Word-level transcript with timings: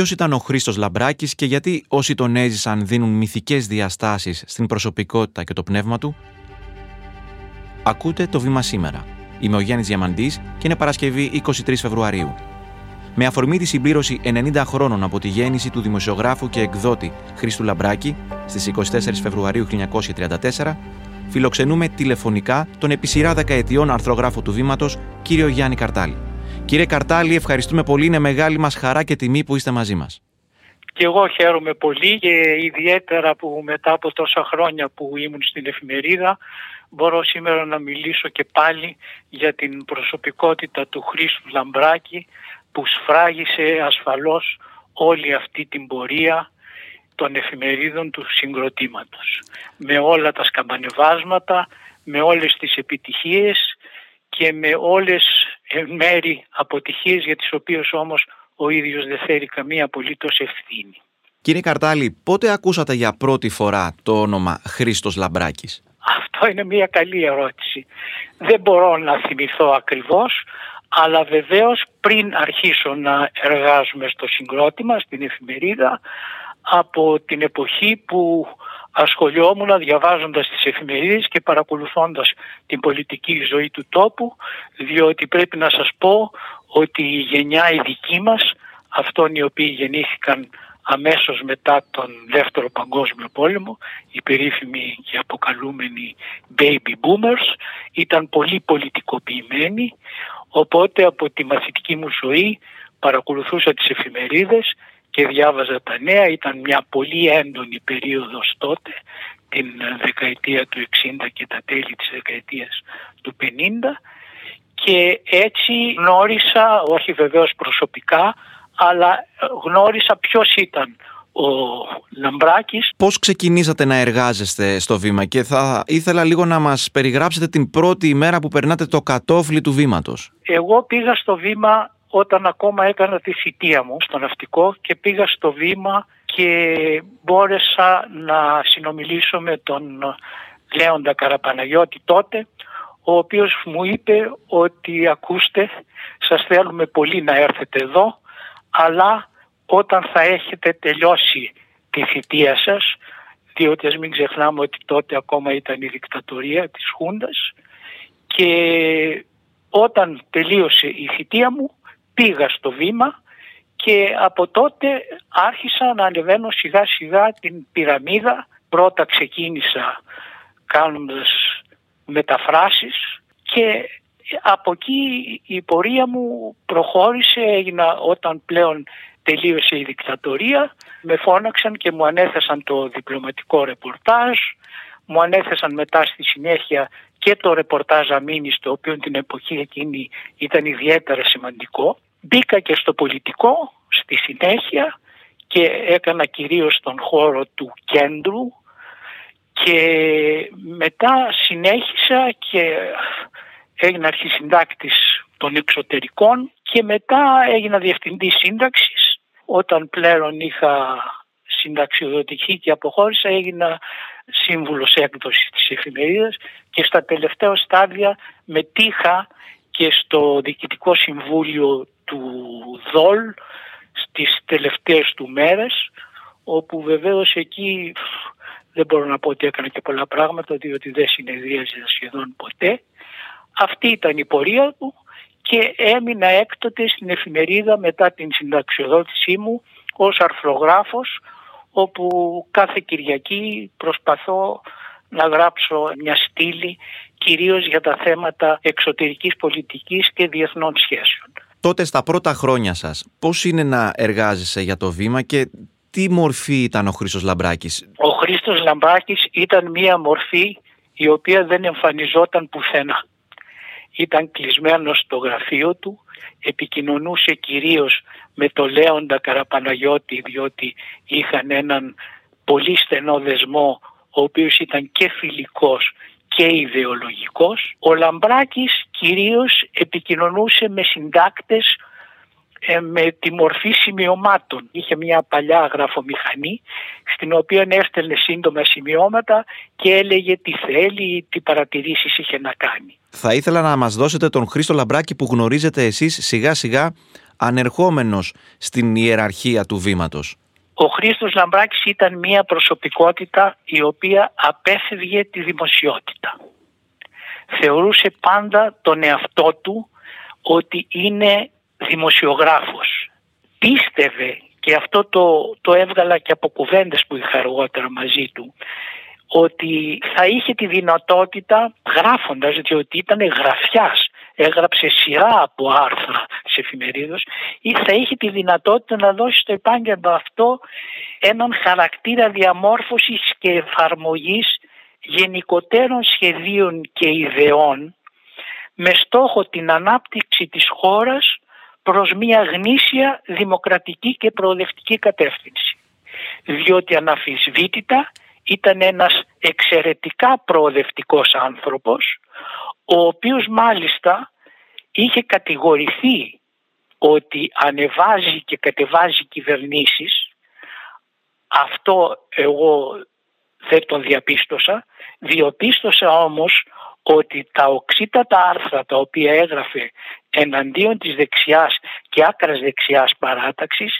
Ποιος 0.00 0.12
ήταν 0.12 0.32
ο 0.32 0.38
Χρήστος 0.38 0.76
Λαμπράκης 0.76 1.34
και 1.34 1.46
γιατί 1.46 1.84
όσοι 1.88 2.14
τον 2.14 2.36
έζησαν 2.36 2.86
δίνουν 2.86 3.10
μυθικές 3.10 3.66
διαστάσεις 3.66 4.44
στην 4.46 4.66
προσωπικότητα 4.66 5.44
και 5.44 5.52
το 5.52 5.62
πνεύμα 5.62 5.98
του; 5.98 6.16
Ακούτε 7.82 8.26
το 8.26 8.40
βήμα 8.40 8.62
σήμερα. 8.62 9.04
Είμαι 9.40 9.56
ο 9.56 9.60
Γιάννης 9.60 9.86
Διαμαντής 9.86 10.36
και 10.36 10.66
είναι 10.66 10.76
Παρασκευή 10.76 11.42
23 11.46 11.74
Φεβρουαρίου. 11.76 12.34
Με 13.14 13.26
αφορμή 13.26 13.58
τη 13.58 13.64
συμπλήρωση 13.64 14.20
90 14.24 14.62
χρόνων 14.66 15.02
από 15.02 15.18
τη 15.18 15.28
γέννηση 15.28 15.70
του 15.70 15.80
δημοσιογράφου 15.80 16.48
και 16.48 16.60
εκδότη 16.60 17.12
Χρήστου 17.36 17.62
Λαμπράκη 17.62 18.16
στις 18.46 18.70
24 18.76 18.82
Φεβρουαρίου 19.22 19.66
1934, 20.56 20.74
φιλοξενούμε 21.28 21.88
τηλεφωνικά 21.88 22.66
τον 22.78 22.90
επί 22.90 23.06
σειρά 23.06 23.34
δεκαετιών 23.34 23.90
αρθρογράφο 23.90 24.42
του 24.42 24.52
Βήματος, 24.52 24.96
κύριο 25.22 25.48
Γιάννη 25.48 25.76
Καρτάλη. 25.76 26.16
Κύριε 26.64 26.86
Καρτάλη, 26.86 27.34
ευχαριστούμε 27.34 27.82
πολύ. 27.82 28.06
Είναι 28.06 28.18
μεγάλη 28.18 28.58
μας 28.58 28.74
χαρά 28.74 29.02
και 29.02 29.16
τιμή 29.16 29.44
που 29.44 29.56
είστε 29.56 29.70
μαζί 29.70 29.94
μας. 29.94 30.22
Και 30.92 31.04
εγώ 31.04 31.28
χαίρομαι 31.28 31.74
πολύ 31.74 32.18
και 32.18 32.56
ιδιαίτερα 32.62 33.34
που 33.34 33.60
μετά 33.64 33.92
από 33.92 34.12
τόσα 34.12 34.44
χρόνια 34.44 34.88
που 34.88 35.16
ήμουν 35.16 35.42
στην 35.42 35.66
εφημερίδα 35.66 36.38
μπορώ 36.90 37.22
σήμερα 37.22 37.64
να 37.64 37.78
μιλήσω 37.78 38.28
και 38.28 38.44
πάλι 38.52 38.96
για 39.28 39.54
την 39.54 39.84
προσωπικότητα 39.84 40.86
του 40.86 41.00
Χρήστου 41.00 41.48
Λαμπράκη 41.52 42.26
που 42.72 42.82
σφράγισε 42.86 43.82
ασφαλώς 43.86 44.58
όλη 44.92 45.34
αυτή 45.34 45.66
την 45.66 45.86
πορεία 45.86 46.50
των 47.14 47.36
εφημερίδων 47.36 48.10
του 48.10 48.24
συγκροτήματος. 48.30 49.42
Με 49.76 49.98
όλα 49.98 50.32
τα 50.32 50.44
σκαμπανεβάσματα, 50.44 51.68
με 52.04 52.20
όλες 52.20 52.56
τις 52.58 52.74
επιτυχίες 52.74 53.76
και 54.40 54.52
με 54.52 54.70
όλες 54.78 55.24
μέρη 55.96 56.44
αποτυχίες 56.50 57.24
για 57.24 57.36
τις 57.36 57.52
οποίες 57.52 57.92
όμως 57.92 58.26
ο 58.56 58.70
ίδιος 58.70 59.06
δεν 59.06 59.18
φέρει 59.18 59.46
καμία 59.46 59.84
απολύτως 59.84 60.38
ευθύνη. 60.38 61.02
Κύριε 61.40 61.60
Καρτάλη, 61.60 62.20
πότε 62.24 62.52
ακούσατε 62.52 62.92
για 62.92 63.16
πρώτη 63.16 63.48
φορά 63.48 63.94
το 64.02 64.20
όνομα 64.20 64.62
Χρήστος 64.66 65.16
Λαμπράκης; 65.16 65.82
Αυτό 66.18 66.46
είναι 66.50 66.64
μια 66.64 66.86
καλή 66.86 67.24
ερώτηση. 67.24 67.86
Δεν 68.38 68.60
μπορώ 68.60 68.96
να 68.96 69.20
θυμηθώ 69.26 69.70
ακριβώς, 69.70 70.44
αλλά 70.88 71.24
βεβαίως 71.24 71.84
πριν 72.00 72.34
αρχίσω 72.34 72.94
να 72.94 73.30
εργάζομαι 73.32 74.08
στο 74.08 74.26
συγκρότημα, 74.28 74.98
στην 74.98 75.22
εφημερίδα, 75.22 76.00
από 76.60 77.20
την 77.20 77.42
εποχή 77.42 77.96
που 77.96 78.46
ασχολιόμουν 78.90 79.78
διαβάζοντας 79.78 80.48
τις 80.48 80.64
εφημερίδες 80.64 81.28
και 81.28 81.40
παρακολουθώντας 81.40 82.32
την 82.66 82.80
πολιτική 82.80 83.44
ζωή 83.50 83.70
του 83.70 83.84
τόπου 83.88 84.36
διότι 84.76 85.26
πρέπει 85.26 85.56
να 85.56 85.70
σας 85.70 85.88
πω 85.98 86.30
ότι 86.66 87.02
η 87.02 87.20
γενιά 87.20 87.70
η 87.70 87.80
δική 87.84 88.20
μας 88.20 88.52
αυτών 88.88 89.34
οι 89.34 89.42
οποίοι 89.42 89.74
γεννήθηκαν 89.78 90.48
αμέσως 90.82 91.42
μετά 91.42 91.84
τον 91.90 92.10
δεύτερο 92.30 92.70
παγκόσμιο 92.70 93.28
πόλεμο 93.32 93.78
οι 94.10 94.22
περίφημοι 94.22 94.98
και 95.04 95.18
αποκαλούμενοι 95.18 96.16
baby 96.58 96.92
boomers 97.02 97.54
ήταν 97.92 98.28
πολύ 98.28 98.60
πολιτικοποιημένοι 98.60 99.94
οπότε 100.48 101.04
από 101.04 101.30
τη 101.30 101.44
μαθητική 101.44 101.96
μου 101.96 102.08
ζωή 102.22 102.58
παρακολουθούσα 102.98 103.74
τις 103.74 103.88
εφημερίδες 103.88 104.74
και 105.10 105.26
διάβαζα 105.26 105.80
τα 105.82 105.98
νέα. 106.00 106.28
Ήταν 106.28 106.58
μια 106.58 106.86
πολύ 106.88 107.26
έντονη 107.28 107.80
περίοδος 107.84 108.54
τότε, 108.58 108.90
την 109.48 109.66
δεκαετία 110.04 110.66
του 110.66 110.80
60 110.80 111.28
και 111.32 111.46
τα 111.46 111.60
τέλη 111.64 111.94
της 111.98 112.10
δεκαετίας 112.12 112.82
του 113.22 113.36
50 113.40 113.44
και 114.74 115.20
έτσι 115.24 115.92
γνώρισα, 115.98 116.82
όχι 116.82 117.12
βεβαίως 117.12 117.52
προσωπικά, 117.56 118.34
αλλά 118.76 119.18
γνώρισα 119.64 120.16
ποιος 120.16 120.54
ήταν 120.54 120.96
ο 121.32 121.48
Λαμπράκης. 122.16 122.90
Πώς 122.96 123.18
ξεκινήσατε 123.18 123.84
να 123.84 123.94
εργάζεστε 123.94 124.78
στο 124.78 124.98
βήμα 124.98 125.24
και 125.24 125.42
θα 125.42 125.82
ήθελα 125.86 126.24
λίγο 126.24 126.44
να 126.44 126.58
μας 126.58 126.90
περιγράψετε 126.92 127.48
την 127.48 127.70
πρώτη 127.70 128.08
ημέρα 128.08 128.38
που 128.38 128.48
περνάτε 128.48 128.86
το 128.86 129.02
κατόφλι 129.02 129.60
του 129.60 129.72
βήματος. 129.72 130.30
Εγώ 130.42 130.82
πήγα 130.82 131.14
στο 131.14 131.36
βήμα 131.36 131.94
όταν 132.10 132.46
ακόμα 132.46 132.84
έκανα 132.84 133.20
τη 133.20 133.32
θητεία 133.32 133.82
μου 133.82 133.96
στο 134.00 134.18
ναυτικό 134.18 134.74
και 134.80 134.94
πήγα 134.94 135.26
στο 135.26 135.52
βήμα 135.52 136.06
και 136.24 137.02
μπόρεσα 137.22 138.08
να 138.12 138.60
συνομιλήσω 138.64 139.40
με 139.40 139.56
τον 139.56 140.00
Λέοντα 140.74 141.14
Καραπαναγιώτη 141.14 142.00
τότε 142.04 142.46
ο 143.02 143.16
οποίος 143.16 143.62
μου 143.64 143.84
είπε 143.84 144.30
ότι 144.46 145.08
ακούστε 145.08 145.70
σας 146.18 146.44
θέλουμε 146.48 146.86
πολύ 146.86 147.22
να 147.22 147.36
έρθετε 147.36 147.78
εδώ 147.82 148.20
αλλά 148.70 149.30
όταν 149.66 150.02
θα 150.12 150.20
έχετε 150.20 150.72
τελειώσει 150.72 151.52
τη 151.90 152.04
θητεία 152.04 152.56
σας 152.56 152.96
διότι 153.54 153.86
ας 153.86 153.96
μην 153.96 154.10
ξεχνάμε 154.10 154.60
ότι 154.60 154.78
τότε 154.84 155.16
ακόμα 155.16 155.52
ήταν 155.52 155.82
η 155.82 155.86
δικτατορία 155.86 156.68
της 156.68 156.90
Χούντας 156.96 157.52
και 158.26 159.24
όταν 159.70 160.22
τελείωσε 160.30 160.86
η 160.86 161.10
θητεία 161.16 161.50
μου 161.50 161.70
πήγα 162.22 162.48
στο 162.48 162.70
βήμα 162.70 163.22
και 163.76 164.14
από 164.20 164.48
τότε 164.48 164.88
άρχισα 165.28 165.94
να 165.94 166.04
ανεβαίνω 166.04 166.50
σιγά 166.50 166.86
σιγά 166.86 167.32
την 167.40 167.66
πυραμίδα. 167.72 168.46
Πρώτα 168.68 169.04
ξεκίνησα 169.04 170.02
κάνοντας 170.66 171.28
μεταφράσεις 172.06 173.20
και 173.42 173.88
από 174.42 174.72
εκεί 174.72 175.40
η 175.46 175.62
πορεία 175.62 176.06
μου 176.06 176.56
προχώρησε, 176.66 177.40
έγινα 177.40 177.96
όταν 177.96 178.42
πλέον 178.44 178.84
τελείωσε 179.22 179.78
η 179.78 179.84
δικτατορία, 179.84 180.74
με 181.02 181.16
φώναξαν 181.16 181.76
και 181.76 181.92
μου 181.92 182.06
ανέθεσαν 182.06 182.62
το 182.64 182.88
διπλωματικό 182.88 183.64
ρεπορτάζ, 183.64 184.38
μου 185.06 185.22
ανέθεσαν 185.22 185.74
μετά 185.74 186.04
στη 186.04 186.22
συνέχεια 186.22 186.90
και 187.18 187.36
το 187.36 187.52
ρεπορτάζ 187.52 188.10
αμήνης, 188.10 188.58
το 188.58 188.70
οποίο 188.70 188.98
την 188.98 189.14
εποχή 189.14 189.54
εκείνη 189.54 190.10
ήταν 190.36 190.64
ιδιαίτερα 190.64 191.24
σημαντικό 191.24 191.98
Μπήκα 192.20 192.60
και 192.60 192.74
στο 192.74 192.92
πολιτικό 192.92 193.72
στη 193.88 194.16
συνέχεια 194.16 195.00
και 195.46 195.64
έκανα 195.86 196.26
κυρίως 196.26 196.80
τον 196.82 197.00
χώρο 197.00 197.46
του 197.54 197.72
κέντρου. 197.84 198.48
Και 199.52 200.50
μετά 200.52 201.28
συνέχισα 201.32 202.34
και 202.38 202.76
έγινα 203.74 204.06
αρχισυντάκτης 204.06 205.24
των 205.36 205.56
εξωτερικών 205.56 206.52
και 206.62 206.82
μετά 206.82 207.44
έγινα 207.48 207.78
διευθυντής 207.78 208.34
σύνταξης. 208.34 209.20
Όταν 209.44 209.88
πλέον 209.88 210.40
είχα 210.40 210.98
συνταξιοδοτική 211.44 212.58
και 212.58 212.70
αποχώρησα 212.70 213.28
έγινα 213.28 213.78
σύμβουλος 214.26 214.94
έκδοσης 214.94 215.48
της 215.50 215.70
εφημερίδας 215.70 216.36
και 216.70 216.84
στα 216.84 217.04
τελευταία 217.04 217.56
στάδια 217.56 218.18
μετήχα 218.44 219.26
και 219.70 219.90
στο 219.90 220.40
Διοικητικό 220.40 220.94
Συμβούλιο 220.94 221.86
του 222.10 222.80
ΔΟΛ 222.92 223.34
στις 223.92 224.38
τελευταίες 224.44 225.12
του 225.16 225.28
μέρες 225.28 225.90
όπου 226.44 226.82
βεβαίως 226.82 227.32
εκεί 227.34 227.92
δεν 228.72 228.86
μπορώ 228.86 229.04
να 229.04 229.18
πω 229.18 229.28
ότι 229.28 229.46
έκανα 229.46 229.68
και 229.68 229.80
πολλά 229.80 230.06
πράγματα 230.06 230.56
διότι 230.56 230.90
δεν 230.90 231.08
συνεδρίαζε 231.08 231.82
σχεδόν 231.86 232.34
ποτέ. 232.36 232.82
Αυτή 233.58 233.88
ήταν 233.88 234.18
η 234.18 234.24
πορεία 234.24 234.74
του 234.78 234.94
και 235.42 235.74
έμεινα 235.76 236.26
έκτοτε 236.26 236.88
στην 236.88 237.10
εφημερίδα 237.10 237.78
μετά 237.78 238.12
την 238.12 238.28
συνταξιοδότησή 238.32 239.38
μου 239.38 239.62
ως 239.96 240.18
αρθρογράφος 240.18 241.20
όπου 241.72 242.08
κάθε 242.50 242.80
Κυριακή 242.86 243.70
προσπαθώ 243.76 244.60
να 245.08 245.26
γράψω 245.26 245.92
μια 245.98 246.16
στήλη 246.16 246.78
κυρίως 247.14 247.66
για 247.66 247.80
τα 247.80 247.96
θέματα 247.96 248.58
εξωτερικής 248.62 249.36
πολιτικής 249.36 250.12
και 250.12 250.28
διεθνών 250.28 250.76
σχέσεων 250.76 251.32
τότε 251.60 251.84
στα 251.84 252.02
πρώτα 252.02 252.32
χρόνια 252.32 252.74
σας, 252.74 253.04
πώς 253.18 253.44
είναι 253.44 253.62
να 253.62 253.92
εργάζεσαι 253.96 254.60
για 254.60 254.76
το 254.76 254.90
βήμα 254.90 255.22
και 255.22 255.48
τι 255.90 256.10
μορφή 256.10 256.62
ήταν 256.62 256.86
ο 256.86 256.90
Χρήστος 256.90 257.22
Λαμπράκης; 257.22 257.88
Ο 257.96 258.08
Χρήστος 258.08 258.62
Λαμπράκης 258.62 259.26
ήταν 259.30 259.70
μία 259.70 259.98
μορφή 259.98 260.56
η 260.92 261.08
οποία 261.08 261.44
δεν 261.44 261.64
εμφανιζόταν 261.64 262.48
πουθενά. 262.48 263.04
Ήταν 263.96 264.30
κλεισμένος 264.30 264.98
στο 264.98 265.16
γραφείο 265.16 265.74
του, 265.74 265.98
επικοινωνούσε 266.40 267.34
κυρίως 267.34 268.02
με 268.34 268.48
το 268.48 268.68
Λέοντα 268.68 269.18
Καραπαναγιώτη 269.18 270.22
διότι 270.24 270.74
είχαν 271.04 271.50
έναν 271.50 271.94
πολύ 272.44 272.76
στενό 272.76 273.18
δεσμό 273.18 273.80
ο 274.10 274.22
οποίος 274.22 274.58
ήταν 274.58 274.90
και 274.92 275.10
φιλικός 275.18 275.92
και 276.36 276.56
ιδεολογικός. 276.56 277.76
Ο 277.78 277.94
Λαμπράκης 277.94 278.84
κυρίως 278.90 279.68
επικοινωνούσε 279.72 280.68
με 280.68 280.82
συντάκτες 280.82 281.76
ε, 282.60 282.80
με 282.80 283.16
τη 283.18 283.32
μορφή 283.32 283.70
σημειωμάτων. 283.70 284.68
Είχε 284.70 284.96
μια 284.96 285.24
παλιά 285.28 285.70
γραφομηχανή 285.72 286.62
στην 287.14 287.32
οποία 287.32 287.66
έστελνε 287.68 288.14
σύντομα 288.16 288.64
σημειώματα 288.64 289.44
και 289.76 289.94
έλεγε 289.94 290.36
τι 290.36 290.52
θέλει 290.52 291.16
ή 291.16 291.26
τι 291.28 291.40
παρατηρήσεις 291.40 292.18
είχε 292.18 292.38
να 292.38 292.52
κάνει. 292.56 292.98
Θα 293.10 293.34
ήθελα 293.34 293.60
να 293.60 293.76
μας 293.76 293.94
δώσετε 293.94 294.28
τον 294.28 294.46
Χρήστο 294.46 294.74
Λαμπράκη 294.74 295.14
που 295.14 295.28
γνωρίζετε 295.30 295.84
εσείς 295.84 296.26
σιγά 296.26 296.54
σιγά 296.54 296.94
ανερχόμενος 297.36 298.32
στην 298.58 298.96
ιεραρχία 298.96 299.64
του 299.64 299.76
βήματος. 299.78 300.36
Ο 300.82 300.86
Χρήστος 300.86 301.34
Λαμπράκης 301.34 301.84
ήταν 301.84 302.18
μια 302.18 302.44
προσωπικότητα 302.44 303.56
η 303.64 303.82
οποία 303.82 304.32
απέφευγε 304.34 305.24
τη 305.24 305.42
δημοσιότητα. 305.42 306.40
Θεωρούσε 307.60 308.12
πάντα 308.20 308.78
τον 308.82 309.02
εαυτό 309.02 309.54
του 309.62 309.90
ότι 310.42 310.86
είναι 310.90 311.50
δημοσιογράφος. 311.76 313.10
Πίστευε 313.58 314.38
και 314.60 314.74
αυτό 314.74 315.04
το, 315.04 315.56
το 315.60 315.74
έβγαλα 315.74 316.18
και 316.18 316.32
από 316.32 316.48
κουβέντες 316.48 317.04
που 317.06 317.16
είχα 317.16 317.38
αργότερα 317.38 317.90
μαζί 317.90 318.30
του 318.34 318.54
ότι 319.26 320.02
θα 320.14 320.26
είχε 320.26 320.54
τη 320.54 320.66
δυνατότητα 320.66 321.74
γράφοντας 321.96 322.56
διότι 322.56 322.98
ήταν 322.98 323.26
γραφιάς 323.26 324.08
έγραψε 324.34 324.88
σειρά 324.88 325.42
από 325.42 325.70
άρθρα 325.70 326.26
σε 326.60 326.66
εφημερίδες 326.66 327.22
ή 327.60 327.72
θα 327.72 327.92
είχε 327.92 328.16
τη 328.16 328.30
δυνατότητα 328.30 328.96
να 328.96 329.12
δώσει 329.12 329.38
στο 329.38 329.52
επάγγελμα 329.52 330.14
αυτό 330.14 330.60
έναν 331.20 331.54
χαρακτήρα 331.54 332.30
διαμόρφωσης 332.30 333.32
και 333.38 333.50
εφαρμογής 333.50 334.58
γενικότερων 335.00 336.02
σχεδίων 336.02 336.80
και 336.92 337.08
ιδεών 337.08 337.94
με 338.74 338.90
στόχο 338.94 339.44
την 339.44 339.70
ανάπτυξη 339.70 340.46
της 340.46 340.68
χώρας 340.68 341.38
προς 341.82 342.12
μια 342.12 342.42
γνήσια 342.42 343.22
δημοκρατική 343.26 344.16
και 344.16 344.30
προοδευτική 344.30 344.98
κατεύθυνση. 344.98 345.78
Διότι 346.44 346.96
αναφυσβήτητα 346.96 348.12
ήταν 348.42 348.82
ένας 348.82 349.22
εξαιρετικά 349.38 350.42
προοδευτικός 350.44 351.34
άνθρωπος 351.34 352.20
ο 352.84 353.00
οποίος 353.06 353.46
μάλιστα 353.48 354.32
είχε 354.92 355.22
κατηγορηθεί 355.22 356.39
ότι 357.02 357.50
ανεβάζει 357.54 358.42
και 358.44 358.56
κατεβάζει 358.56 359.24
κυβερνήσεις 359.24 360.28
αυτό 361.46 362.16
εγώ 362.28 362.92
δεν 363.68 363.86
τον 363.86 364.02
διαπίστωσα 364.02 364.84
διοπίστωσα 365.18 366.22
όμως 366.22 366.66
ότι 367.02 367.48
τα 367.52 367.66
οξύτατα 367.66 368.48
άρθρα 368.48 368.84
τα 368.84 368.96
οποία 368.96 369.32
έγραφε 369.32 369.90
εναντίον 370.30 370.98
της 370.98 371.14
δεξιάς 371.14 371.78
και 372.08 372.24
άκρας 372.24 372.60
δεξιάς 372.60 373.12
παράταξης 373.18 373.98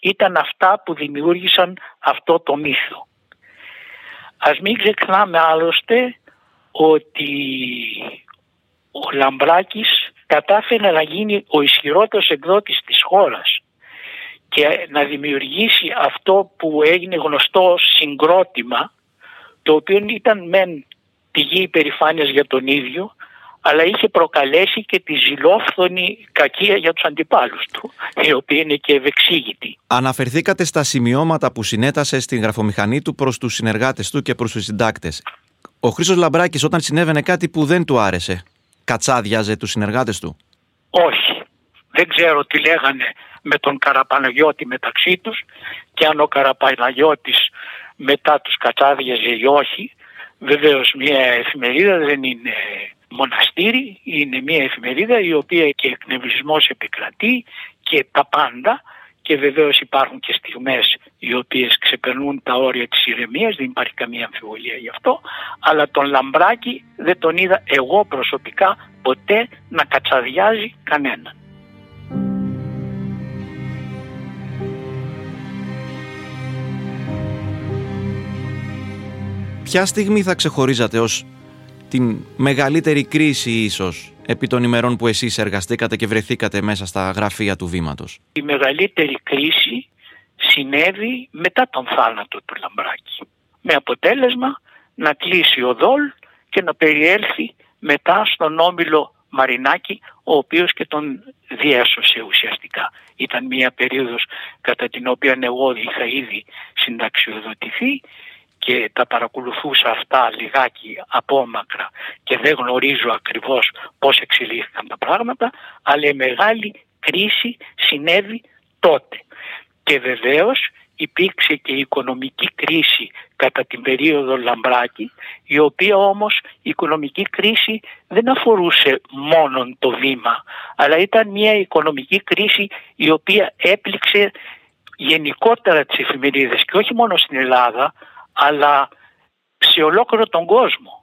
ήταν 0.00 0.36
αυτά 0.36 0.82
που 0.84 0.94
δημιούργησαν 0.94 1.78
αυτό 1.98 2.40
το 2.40 2.56
μύθο. 2.56 3.06
Ας 4.38 4.58
μην 4.58 4.78
ξεχνάμε 4.78 5.38
άλλωστε 5.38 6.16
ότι 6.70 7.30
ο 8.90 9.10
Λαμπράκης 9.12 10.09
κατάφερε 10.34 10.90
να 10.90 11.02
γίνει 11.02 11.44
ο 11.48 11.60
ισχυρότερος 11.60 12.28
εκδότης 12.28 12.80
της 12.86 12.98
χώρας 13.02 13.58
και 14.48 14.86
να 14.88 15.04
δημιουργήσει 15.04 15.86
αυτό 15.98 16.50
που 16.56 16.82
έγινε 16.82 17.16
γνωστό 17.16 17.74
συγκρότημα 17.78 18.92
το 19.62 19.72
οποίο 19.74 20.04
ήταν 20.08 20.48
μεν 20.48 20.86
πηγή 21.30 21.62
υπερηφάνειας 21.62 22.28
για 22.28 22.46
τον 22.46 22.66
ίδιο 22.66 23.14
αλλά 23.60 23.84
είχε 23.84 24.08
προκαλέσει 24.08 24.84
και 24.84 25.00
τη 25.00 25.14
ζηλόφθονη 25.14 26.26
κακία 26.32 26.76
για 26.76 26.92
τους 26.92 27.04
αντιπάλους 27.04 27.66
του, 27.72 27.92
η 28.22 28.32
οποία 28.32 28.60
είναι 28.60 28.76
και 28.76 28.92
ευεξήγητη. 28.94 29.78
Αναφερθήκατε 29.86 30.64
στα 30.64 30.82
σημειώματα 30.82 31.52
που 31.52 31.62
συνέτασε 31.62 32.20
στην 32.20 32.40
γραφομηχανή 32.40 33.02
του 33.02 33.14
προς 33.14 33.38
τους 33.38 33.54
συνεργάτες 33.54 34.10
του 34.10 34.22
και 34.22 34.34
προς 34.34 34.52
τους 34.52 34.64
συντάκτες. 34.64 35.22
Ο 35.80 35.88
Χρήστος 35.88 36.16
Λαμπράκης 36.16 36.64
όταν 36.64 36.80
συνέβαινε 36.80 37.22
κάτι 37.22 37.48
που 37.48 37.64
δεν 37.64 37.84
του 37.84 37.98
άρεσε, 37.98 38.42
κατσάδιαζε 38.90 39.56
τους 39.56 39.70
συνεργάτες 39.70 40.18
του; 40.20 40.36
Όχι. 40.90 41.42
Δεν 41.90 42.08
ξέρω 42.08 42.44
τι 42.44 42.58
λέγανε 42.60 43.04
με 43.42 43.58
τον 43.58 43.78
Καραπαναγιώτη 43.78 44.66
μεταξύ 44.66 45.18
τους 45.22 45.44
και 45.94 46.06
αν 46.06 46.20
ο 46.20 46.28
Καραπαναγιώτης 46.28 47.38
μετά 47.96 48.40
τους 48.40 48.56
κατσάδιαζε 48.56 49.32
ή 49.40 49.44
όχι. 49.44 49.92
Βεβαίως 50.38 50.92
μια 50.96 51.20
εφημερίδα 51.42 51.98
δεν 51.98 52.22
είναι 52.22 52.54
μοναστήρι, 53.08 54.00
είναι 54.04 54.40
μια 54.40 54.62
εφημερίδα 54.64 55.20
η 55.20 55.32
οποία 55.32 55.70
και 55.70 55.88
εκνευρισμός 55.88 56.66
επικρατεί 56.66 57.44
και 57.82 58.06
τα 58.12 58.26
πάντα 58.26 58.82
και 59.22 59.36
βεβαίως 59.36 59.80
υπάρχουν 59.80 60.20
και 60.20 60.32
στιγμές 60.32 60.96
οι 61.22 61.34
οποίες 61.34 61.78
ξεπερνούν 61.78 62.40
τα 62.42 62.54
όρια 62.54 62.88
της 62.88 63.06
ηρεμίας, 63.06 63.56
δεν 63.56 63.66
υπάρχει 63.66 63.94
καμία 63.94 64.24
αμφιβολία 64.24 64.74
γι' 64.74 64.88
αυτό, 64.88 65.20
αλλά 65.60 65.90
τον 65.90 66.06
Λαμπράκη 66.06 66.84
δεν 66.96 67.18
τον 67.18 67.36
είδα 67.36 67.62
εγώ 67.64 68.04
προσωπικά 68.04 68.76
ποτέ 69.02 69.48
να 69.68 69.84
κατσαδιάζει 69.84 70.74
κανέναν. 70.82 71.34
Ποια 79.62 79.86
στιγμή 79.86 80.22
θα 80.22 80.34
ξεχωρίζατε 80.34 80.98
ως 80.98 81.24
την 81.88 82.16
μεγαλύτερη 82.36 83.04
κρίση 83.04 83.50
ίσως 83.50 84.12
επί 84.26 84.46
των 84.46 84.62
ημερών 84.62 84.96
που 84.96 85.06
εσείς 85.06 85.38
εργαστήκατε 85.38 85.96
και 85.96 86.06
βρεθήκατε 86.06 86.62
μέσα 86.62 86.86
στα 86.86 87.10
γραφεία 87.10 87.56
του 87.56 87.66
Βήματος; 87.66 88.18
Η 88.32 88.42
μεγαλύτερη 88.42 89.18
κρίση 89.22 89.88
συνέβη 90.40 91.28
μετά 91.30 91.68
τον 91.70 91.86
θάνατο 91.86 92.38
του 92.44 92.54
Λαμπράκη. 92.60 93.28
Με 93.60 93.74
αποτέλεσμα 93.74 94.60
να 94.94 95.14
κλείσει 95.14 95.62
ο 95.62 95.74
Δόλ 95.74 96.12
και 96.48 96.62
να 96.62 96.74
περιέλθει 96.74 97.54
μετά 97.78 98.24
στον 98.24 98.58
Όμιλο 98.58 99.14
Μαρινάκη 99.28 100.00
ο 100.24 100.36
οποίος 100.36 100.72
και 100.72 100.86
τον 100.86 101.22
διέσωσε 101.48 102.22
ουσιαστικά. 102.22 102.92
Ήταν 103.16 103.46
μια 103.46 103.70
περίοδος 103.70 104.24
κατά 104.60 104.88
την 104.88 105.06
οποία 105.06 105.38
εγώ 105.40 105.72
είχα 105.76 106.04
ήδη 106.04 106.44
συνταξιοδοτηθεί 106.74 108.00
και 108.58 108.90
τα 108.92 109.06
παρακολουθούσα 109.06 109.90
αυτά 109.90 110.30
λιγάκι 110.40 110.96
απόμακρα 111.08 111.90
και 112.22 112.38
δεν 112.38 112.54
γνωρίζω 112.54 113.10
ακριβώς 113.10 113.70
πώς 113.98 114.18
εξελίχθηκαν 114.18 114.86
τα 114.88 114.98
πράγματα 114.98 115.50
αλλά 115.82 116.08
η 116.08 116.14
μεγάλη 116.14 116.84
κρίση 117.00 117.56
συνέβη 117.74 118.42
τότε. 118.80 119.24
Και 119.90 119.98
βεβαίως 119.98 120.70
υπήρξε 120.96 121.54
και 121.54 121.72
η 121.72 121.78
οικονομική 121.78 122.48
κρίση 122.54 123.10
κατά 123.36 123.64
την 123.64 123.82
περίοδο 123.82 124.36
Λαμπράκη 124.36 125.12
η 125.44 125.58
οποία 125.58 125.96
όμως 125.96 126.40
η 126.62 126.70
οικονομική 126.70 127.22
κρίση 127.22 127.80
δεν 128.08 128.28
αφορούσε 128.28 129.00
μόνο 129.10 129.76
το 129.78 129.90
βήμα 129.90 130.44
αλλά 130.76 130.96
ήταν 130.96 131.28
μια 131.28 131.54
οικονομική 131.54 132.20
κρίση 132.20 132.68
η 132.96 133.10
οποία 133.10 133.52
έπληξε 133.56 134.30
γενικότερα 134.96 135.84
τις 135.84 135.98
εφημερίδες 135.98 136.64
και 136.64 136.76
όχι 136.76 136.94
μόνο 136.94 137.16
στην 137.16 137.38
Ελλάδα 137.38 137.94
αλλά 138.32 138.88
σε 139.58 139.82
ολόκληρο 139.82 140.26
τον 140.26 140.46
κόσμο. 140.46 140.99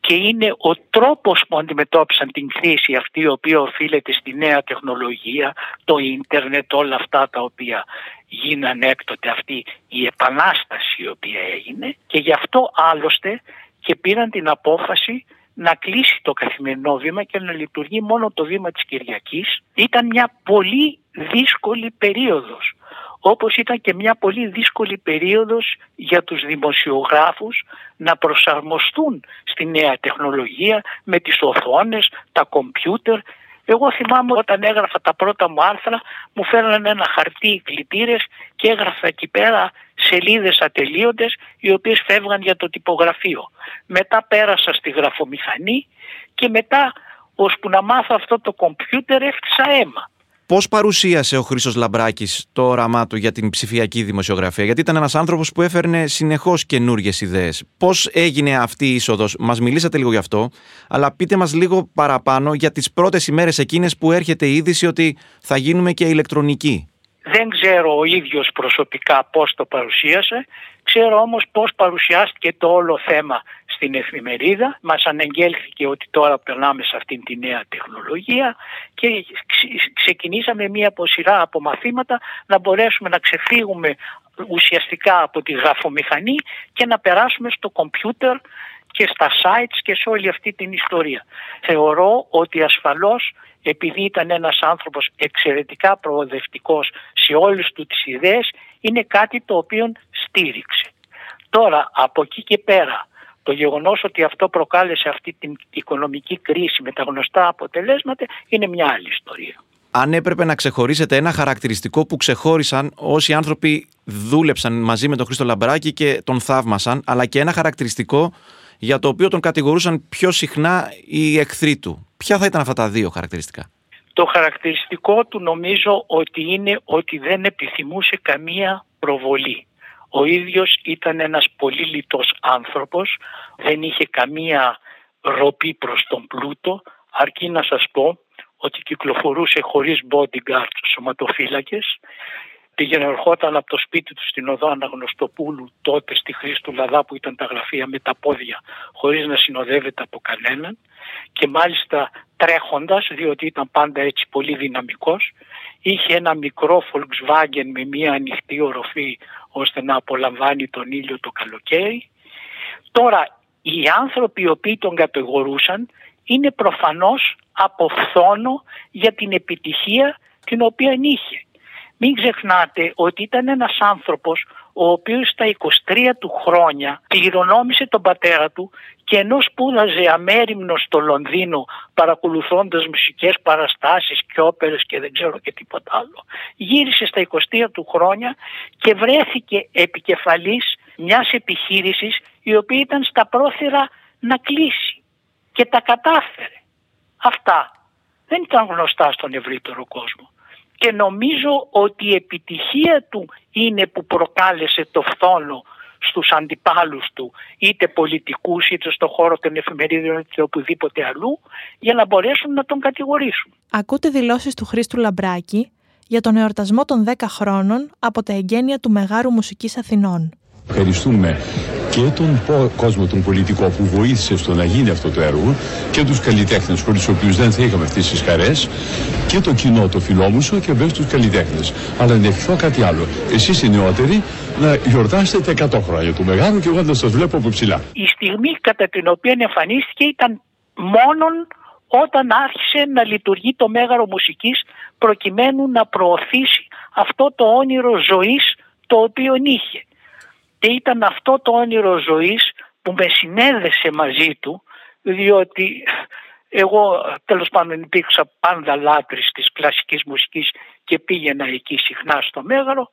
Και 0.00 0.14
είναι 0.14 0.54
ο 0.58 0.74
τρόπος 0.90 1.44
που 1.48 1.58
αντιμετώπισαν 1.58 2.32
την 2.32 2.48
κρίση 2.48 2.94
αυτή 2.94 3.20
η 3.20 3.26
οποία 3.26 3.60
οφείλεται 3.60 4.12
στη 4.12 4.34
νέα 4.34 4.62
τεχνολογία, 4.62 5.52
το 5.84 5.98
ίντερνετ, 5.98 6.72
όλα 6.72 6.96
αυτά 6.96 7.28
τα 7.30 7.40
οποία 7.40 7.84
γίνανε 8.26 8.86
έκτοτε 8.86 9.28
αυτή 9.28 9.64
η 9.88 10.06
επανάσταση 10.06 11.02
η 11.02 11.08
οποία 11.08 11.40
έγινε 11.40 11.96
και 12.06 12.18
γι' 12.18 12.32
αυτό 12.32 12.70
άλλωστε 12.74 13.42
και 13.80 13.96
πήραν 13.96 14.30
την 14.30 14.48
απόφαση 14.48 15.24
να 15.54 15.74
κλείσει 15.74 16.20
το 16.22 16.32
καθημερινό 16.32 16.96
βήμα 16.96 17.24
και 17.24 17.38
να 17.38 17.52
λειτουργεί 17.52 18.00
μόνο 18.00 18.30
το 18.34 18.44
βήμα 18.44 18.70
της 18.70 18.84
Κυριακής. 18.84 19.62
Ήταν 19.74 20.06
μια 20.06 20.32
πολύ 20.42 20.98
δύσκολη 21.32 21.90
περίοδος 21.98 22.74
όπως 23.20 23.56
ήταν 23.56 23.80
και 23.80 23.94
μια 23.94 24.14
πολύ 24.14 24.46
δύσκολη 24.46 24.98
περίοδος 24.98 25.76
για 25.94 26.24
τους 26.24 26.44
δημοσιογράφους 26.44 27.64
να 27.96 28.16
προσαρμοστούν 28.16 29.24
στη 29.44 29.66
νέα 29.66 29.98
τεχνολογία 30.00 30.82
με 31.04 31.18
τις 31.20 31.38
οθόνες, 31.40 32.10
τα 32.32 32.44
κομπιούτερ. 32.44 33.18
Εγώ 33.64 33.92
θυμάμαι 33.92 34.32
όταν 34.32 34.62
έγραφα 34.62 35.00
τα 35.00 35.14
πρώτα 35.14 35.48
μου 35.48 35.64
άρθρα 35.64 36.00
μου 36.32 36.44
φέρνανε 36.44 36.88
ένα 36.88 37.06
χαρτί 37.14 37.48
οι 37.48 37.60
κλητήρες 37.60 38.26
και 38.56 38.70
έγραφα 38.70 39.06
εκεί 39.06 39.28
πέρα 39.28 39.70
σελίδες 39.94 40.58
ατελείωτες 40.60 41.36
οι 41.58 41.72
οποίες 41.72 42.02
φεύγαν 42.06 42.40
για 42.40 42.56
το 42.56 42.70
τυπογραφείο. 42.70 43.50
Μετά 43.86 44.24
πέρασα 44.28 44.72
στη 44.72 44.90
γραφομηχανή 44.90 45.86
και 46.34 46.48
μετά 46.48 46.92
ώσπου 47.34 47.68
να 47.68 47.82
μάθω 47.82 48.14
αυτό 48.14 48.40
το 48.40 48.52
κομπιούτερ 48.52 49.22
έφτιασα 49.22 49.70
αίμα. 49.70 50.10
Πώς 50.50 50.68
παρουσίασε 50.68 51.36
ο 51.36 51.42
Χρήσο 51.42 51.72
Λαμπράκης 51.76 52.44
το 52.52 52.62
όραμά 52.62 53.06
του 53.06 53.16
για 53.16 53.32
την 53.32 53.50
ψηφιακή 53.50 54.02
δημοσιογραφία, 54.02 54.64
Γιατί 54.64 54.80
ήταν 54.80 54.96
ένας 54.96 55.14
άνθρωπος 55.14 55.52
που 55.52 55.62
έφερνε 55.62 56.06
συνεχώς 56.06 56.66
καινούριε 56.66 57.12
ιδέες. 57.20 57.62
Πώς 57.76 58.08
έγινε 58.12 58.56
αυτή 58.56 58.86
η 58.86 58.94
είσοδος, 58.94 59.36
Μας 59.38 59.60
μιλήσατε 59.60 59.98
λίγο 59.98 60.10
γι' 60.10 60.16
αυτό, 60.16 60.50
αλλά 60.88 61.12
πείτε 61.12 61.36
μας 61.36 61.54
λίγο 61.54 61.90
παραπάνω 61.94 62.54
για 62.54 62.72
τις 62.72 62.92
πρώτες 62.92 63.26
ημέρες 63.26 63.58
εκείνες 63.58 63.96
που 63.96 64.12
έρχεται 64.12 64.46
η 64.46 64.54
είδηση 64.54 64.86
ότι 64.86 65.16
θα 65.40 65.56
γίνουμε 65.56 65.92
και 65.92 66.04
ηλεκτρονικοί. 66.04 66.86
Δεν 67.22 67.48
ξέρω 67.48 67.98
ο 67.98 68.04
ίδιος 68.04 68.50
προσωπικά 68.54 69.24
πώς 69.24 69.54
το 69.54 69.64
παρουσίασε, 69.64 70.46
ξέρω 70.82 71.20
όμως 71.20 71.44
πώς 71.52 71.70
παρουσιάστηκε 71.76 72.52
το 72.58 72.68
όλο 72.72 72.98
θέμα 72.98 73.42
στην 73.66 73.94
εφημερίδα. 73.94 74.78
Μας 74.80 75.04
αναγγέλθηκε 75.04 75.86
ότι 75.86 76.06
τώρα 76.10 76.38
περνάμε 76.38 76.82
σε 76.82 76.96
αυτήν 76.96 77.24
τη 77.24 77.36
νέα 77.36 77.62
τεχνολογία 77.68 78.56
και 78.94 79.24
ξεκινήσαμε 79.92 80.68
μία 80.68 80.88
από 80.88 81.06
σειρά 81.06 81.40
από 81.40 81.60
μαθήματα 81.60 82.20
να 82.46 82.58
μπορέσουμε 82.58 83.08
να 83.08 83.18
ξεφύγουμε 83.18 83.96
ουσιαστικά 84.48 85.22
από 85.22 85.42
τη 85.42 85.52
γραφομηχανή 85.52 86.34
και 86.72 86.86
να 86.86 86.98
περάσουμε 86.98 87.50
στο 87.50 87.70
κομπιούτερ 87.70 88.36
και 89.00 89.10
στα 89.14 89.28
sites 89.42 89.78
και 89.82 89.94
σε 89.94 90.08
όλη 90.08 90.28
αυτή 90.28 90.52
την 90.52 90.72
ιστορία. 90.72 91.24
Θεωρώ 91.62 92.26
ότι 92.30 92.62
ασφαλώς 92.62 93.32
επειδή 93.62 94.02
ήταν 94.04 94.30
ένας 94.30 94.58
άνθρωπος 94.62 95.10
εξαιρετικά 95.16 95.96
προοδευτικός 95.96 96.90
σε 97.12 97.34
όλες 97.34 97.72
του 97.74 97.86
τις 97.86 98.06
ιδέες 98.06 98.50
είναι 98.80 99.02
κάτι 99.02 99.42
το 99.44 99.56
οποίο 99.56 99.92
στήριξε. 100.10 100.86
Τώρα 101.50 101.90
από 101.92 102.22
εκεί 102.22 102.42
και 102.42 102.58
πέρα 102.58 103.08
το 103.42 103.52
γεγονός 103.52 104.04
ότι 104.04 104.22
αυτό 104.22 104.48
προκάλεσε 104.48 105.08
αυτή 105.08 105.36
την 105.38 105.56
οικονομική 105.70 106.38
κρίση 106.38 106.82
με 106.82 106.92
τα 106.92 107.02
γνωστά 107.02 107.48
αποτελέσματα 107.48 108.24
είναι 108.48 108.66
μια 108.66 108.86
άλλη 108.86 109.08
ιστορία. 109.08 109.62
Αν 109.90 110.12
έπρεπε 110.12 110.44
να 110.44 110.54
ξεχωρίσετε 110.54 111.16
ένα 111.16 111.32
χαρακτηριστικό 111.32 112.06
που 112.06 112.16
ξεχώρισαν 112.16 112.92
όσοι 112.94 113.32
άνθρωποι 113.32 113.88
δούλεψαν 114.04 114.72
μαζί 114.72 115.08
με 115.08 115.16
τον 115.16 115.26
Χρήστο 115.26 115.44
Λαμπράκη 115.44 115.92
και 115.92 116.22
τον 116.24 116.40
θαύμασαν, 116.40 117.02
αλλά 117.06 117.26
και 117.26 117.40
ένα 117.40 117.52
χαρακτηριστικό 117.52 118.32
για 118.82 118.98
το 118.98 119.08
οποίο 119.08 119.28
τον 119.28 119.40
κατηγορούσαν 119.40 120.08
πιο 120.08 120.30
συχνά 120.30 120.88
οι 121.06 121.38
εχθροί 121.38 121.76
του. 121.76 122.08
Ποια 122.16 122.38
θα 122.38 122.46
ήταν 122.46 122.60
αυτά 122.60 122.72
τα 122.72 122.88
δύο 122.88 123.10
χαρακτηριστικά; 123.10 123.70
Το 124.12 124.24
χαρακτηριστικό 124.24 125.26
του 125.26 125.40
νομίζω 125.40 126.04
ότι 126.06 126.52
είναι 126.52 126.80
ότι 126.84 127.18
δεν 127.18 127.44
επιθυμούσε 127.44 128.18
καμία 128.22 128.84
προβολή. 128.98 129.66
Ο 130.08 130.24
ίδιος 130.24 130.80
ήταν 130.84 131.20
ένας 131.20 131.46
πολύ 131.56 131.84
λιτός 131.84 132.34
άνθρωπος, 132.40 133.16
δεν 133.56 133.82
είχε 133.82 134.06
καμία 134.10 134.78
ροπή 135.20 135.74
προς 135.74 136.06
τον 136.08 136.26
πλούτο, 136.26 136.82
αρκεί 137.10 137.48
να 137.48 137.62
σας 137.62 137.84
πω 137.92 138.18
ότι 138.56 138.80
κυκλοφορούσε 138.82 139.60
χωρίς 139.62 140.00
bodyguard 140.10 140.74
σωματοφύλακες, 140.94 141.98
πήγαινε 142.80 143.04
ερχόταν 143.04 143.56
από 143.56 143.66
το 143.66 143.78
σπίτι 143.78 144.14
του 144.14 144.26
στην 144.28 144.48
οδό 144.48 144.68
Αναγνωστοπούλου 144.68 145.70
τότε 145.82 146.14
στη 146.14 146.32
Χρήστου 146.34 146.72
Λαδά 146.72 147.04
που 147.04 147.16
ήταν 147.16 147.36
τα 147.36 147.44
γραφεία 147.44 147.86
με 147.86 147.98
τα 147.98 148.14
πόδια 148.14 148.60
χωρίς 148.92 149.26
να 149.26 149.36
συνοδεύεται 149.36 150.02
από 150.02 150.20
κανέναν 150.22 150.78
και 151.32 151.46
μάλιστα 151.46 152.10
τρέχοντας 152.36 153.08
διότι 153.14 153.46
ήταν 153.46 153.70
πάντα 153.70 154.00
έτσι 154.00 154.26
πολύ 154.30 154.56
δυναμικός 154.56 155.32
είχε 155.80 156.14
ένα 156.14 156.34
μικρό 156.34 156.82
Volkswagen 156.92 157.66
με 157.72 157.84
μια 157.84 158.12
ανοιχτή 158.12 158.60
οροφή 158.60 159.18
ώστε 159.50 159.82
να 159.82 159.96
απολαμβάνει 159.96 160.68
τον 160.68 160.92
ήλιο 160.92 161.20
το 161.20 161.30
καλοκαίρι. 161.30 162.08
Τώρα 162.92 163.40
οι 163.62 163.88
άνθρωποι 164.00 164.42
οι 164.42 164.48
οποίοι 164.48 164.78
τον 164.78 164.94
κατηγορούσαν 164.94 165.88
είναι 166.24 166.50
προφανώς 166.50 167.36
από 167.52 167.88
φθόνο 167.88 168.62
για 168.90 169.12
την 169.12 169.32
επιτυχία 169.32 170.18
την 170.44 170.62
οποία 170.62 170.96
είχε. 171.00 171.44
Μην 172.02 172.14
ξεχνάτε 172.14 172.92
ότι 172.94 173.22
ήταν 173.22 173.48
ένας 173.48 173.76
άνθρωπος 173.80 174.46
ο 174.72 174.90
οποίος 174.90 175.28
στα 175.28 175.44
23 175.86 176.10
του 176.18 176.28
χρόνια 176.28 177.02
κληρονόμησε 177.06 177.86
τον 177.86 178.02
πατέρα 178.02 178.50
του 178.50 178.70
και 179.04 179.16
ενώ 179.16 179.40
σπούδαζε 179.40 180.10
αμέριμνο 180.12 180.76
στο 180.76 180.98
Λονδίνο 180.98 181.64
παρακολουθώντας 181.94 182.86
μουσικές 182.86 183.34
παραστάσεις 183.42 184.20
και 184.32 184.40
όπερες 184.40 184.84
και 184.86 185.00
δεν 185.00 185.12
ξέρω 185.12 185.38
και 185.38 185.52
τίποτα 185.52 185.90
άλλο 185.94 186.24
γύρισε 186.56 187.06
στα 187.06 187.26
23 187.50 187.66
του 187.72 187.86
χρόνια 187.88 188.36
και 188.78 188.94
βρέθηκε 188.94 189.68
επικεφαλής 189.72 190.76
μιας 190.96 191.32
επιχείρησης 191.32 192.18
η 192.42 192.56
οποία 192.56 192.80
ήταν 192.80 193.04
στα 193.04 193.26
πρόθυρα 193.26 193.88
να 194.20 194.36
κλείσει 194.36 195.02
και 195.52 195.64
τα 195.64 195.80
κατάφερε. 195.80 196.62
Αυτά 197.16 197.72
δεν 198.28 198.42
ήταν 198.42 198.66
γνωστά 198.66 199.12
στον 199.12 199.34
ευρύτερο 199.34 199.86
κόσμο 199.86 200.30
και 200.80 200.92
νομίζω 200.92 201.68
ότι 201.70 202.06
η 202.06 202.14
επιτυχία 202.14 203.06
του 203.08 203.28
είναι 203.50 203.86
που 203.86 204.04
προκάλεσε 204.04 204.86
το 204.90 205.02
φθόνο 205.02 205.62
στους 205.98 206.32
αντιπάλους 206.32 207.06
του 207.14 207.32
είτε 207.58 207.88
πολιτικούς 207.88 208.68
είτε 208.68 208.90
στο 208.90 209.06
χώρο 209.08 209.38
των 209.38 209.56
εφημερίδων 209.56 210.18
είτε 210.18 210.42
οπουδήποτε 210.42 211.04
αλλού 211.04 211.38
για 211.78 211.94
να 211.94 212.06
μπορέσουν 212.06 212.52
να 212.52 212.64
τον 212.64 212.80
κατηγορήσουν. 212.80 213.52
Ακούτε 213.70 214.08
δηλώσεις 214.08 214.54
του 214.54 214.64
Χρήστου 214.64 214.96
Λαμπράκη 214.98 215.70
για 216.06 216.20
τον 216.20 216.36
εορτασμό 216.36 216.84
των 216.84 217.04
10 217.06 217.12
χρόνων 217.28 217.90
από 217.98 218.22
τα 218.22 218.32
εγγένεια 218.32 218.78
του 218.78 218.90
Μεγάρου 218.90 219.30
Μουσικής 219.30 219.76
Αθηνών. 219.76 220.30
Ευχαριστούμε 220.70 221.38
και 221.90 222.00
τον 222.16 222.40
κόσμο 222.76 223.06
τον 223.06 223.22
πολιτικό 223.22 223.64
που 223.76 223.84
βοήθησε 223.84 224.36
στο 224.36 224.54
να 224.54 224.64
γίνει 224.64 224.90
αυτό 224.90 225.10
το 225.10 225.20
έργο 225.20 225.54
και 225.92 226.04
τους 226.04 226.20
καλλιτέχνες 226.20 226.82
χωρίς 226.82 227.04
τους 227.04 227.16
οποίους 227.16 227.36
δεν 227.36 227.50
θα 227.52 227.62
είχαμε 227.62 227.84
αυτές 227.84 228.10
τις 228.10 228.22
χαρές 228.22 228.68
και 229.28 229.40
το 229.40 229.54
κοινό 229.54 229.88
το 229.88 230.00
φιλόμουσο 230.00 230.58
και 230.58 230.72
βέβαια 230.72 230.94
τους 230.94 231.06
καλλιτέχνες. 231.06 231.72
Αλλά 232.00 232.16
να 232.16 232.26
ευχηθώ 232.26 232.56
κάτι 232.56 232.82
άλλο. 232.82 233.04
Εσείς 233.32 233.62
οι 233.62 233.68
νεότεροι 233.68 234.22
να 234.60 234.74
γιορτάσετε 234.74 235.50
100 235.50 235.80
χρόνια 235.86 236.12
του 236.14 236.24
Μεγάλου 236.24 236.60
και 236.60 236.68
εγώ 236.68 236.82
να 236.82 236.94
σας 236.94 237.10
βλέπω 237.10 237.36
από 237.36 237.48
ψηλά. 237.48 237.80
Η 237.92 238.06
στιγμή 238.06 238.50
κατά 238.60 238.88
την 238.88 239.06
οποία 239.08 239.34
εμφανίστηκε 239.38 240.04
ήταν 240.04 240.40
μόνον 240.74 241.34
όταν 241.88 242.28
άρχισε 242.44 242.80
να 242.92 243.04
λειτουργεί 243.04 243.54
το 243.56 243.68
Μέγαρο 243.68 244.06
Μουσικής 244.06 244.62
προκειμένου 244.98 245.68
να 245.68 245.86
προωθήσει 245.86 246.66
αυτό 246.94 247.32
το 247.34 247.44
όνειρο 247.44 247.92
ζωής 248.12 248.54
το 248.86 248.96
οποίο 248.96 249.34
είχε. 249.42 249.84
Και 250.60 250.70
ήταν 250.70 251.02
αυτό 251.02 251.40
το 251.42 251.52
όνειρο 251.52 251.98
ζωής 251.98 252.52
που 252.82 252.92
με 252.92 253.08
συνέδεσε 253.08 253.90
μαζί 253.92 254.34
του 254.40 254.62
διότι 255.02 255.82
εγώ 256.48 257.04
τέλος 257.24 257.48
πάντων 257.48 257.82
υπήρξα 257.82 258.30
πάντα 258.40 258.76
λάτρης 258.76 259.30
της 259.34 259.52
κλασικής 259.52 260.02
μουσικής 260.06 260.50
και 260.84 260.98
πήγαινα 260.98 261.46
εκεί 261.46 261.76
συχνά 261.76 262.20
στο 262.20 262.42
Μέγαρο 262.42 262.90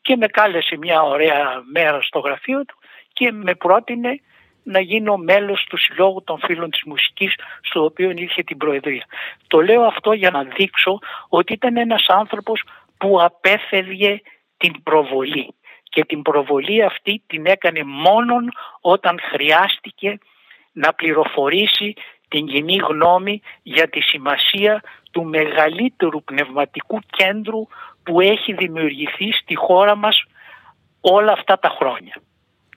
και 0.00 0.16
με 0.16 0.26
κάλεσε 0.26 0.76
μια 0.76 1.02
ωραία 1.02 1.62
μέρα 1.72 2.02
στο 2.02 2.18
γραφείο 2.18 2.64
του 2.64 2.78
και 3.12 3.32
με 3.32 3.54
πρότεινε 3.54 4.20
να 4.62 4.80
γίνω 4.80 5.16
μέλος 5.16 5.64
του 5.68 5.76
Συλλόγου 5.76 6.22
των 6.24 6.38
Φίλων 6.38 6.70
της 6.70 6.82
Μουσικής 6.86 7.34
στο 7.60 7.84
οποίο 7.84 8.10
είχε 8.10 8.42
την 8.42 8.56
Προεδρία. 8.56 9.04
Το 9.46 9.60
λέω 9.60 9.82
αυτό 9.82 10.12
για 10.12 10.30
να 10.30 10.42
δείξω 10.42 10.98
ότι 11.28 11.52
ήταν 11.52 11.76
ένας 11.76 12.04
άνθρωπος 12.08 12.62
που 12.96 13.22
απέφευγε 13.22 14.20
την 14.56 14.82
προβολή 14.82 15.54
και 15.92 16.04
την 16.04 16.22
προβολή 16.22 16.84
αυτή 16.84 17.22
την 17.26 17.46
έκανε 17.46 17.82
μόνον 17.84 18.52
όταν 18.80 19.18
χρειάστηκε 19.32 20.18
να 20.72 20.92
πληροφορήσει 20.92 21.94
την 22.28 22.46
κοινή 22.46 22.76
γνώμη 22.76 23.40
για 23.62 23.88
τη 23.88 24.00
σημασία 24.00 24.82
του 25.10 25.24
μεγαλύτερου 25.24 26.22
πνευματικού 26.24 26.98
κέντρου 27.06 27.66
που 28.02 28.20
έχει 28.20 28.52
δημιουργηθεί 28.52 29.32
στη 29.32 29.54
χώρα 29.54 29.96
μας 29.96 30.24
όλα 31.00 31.32
αυτά 31.32 31.58
τα 31.58 31.68
χρόνια. 31.78 32.14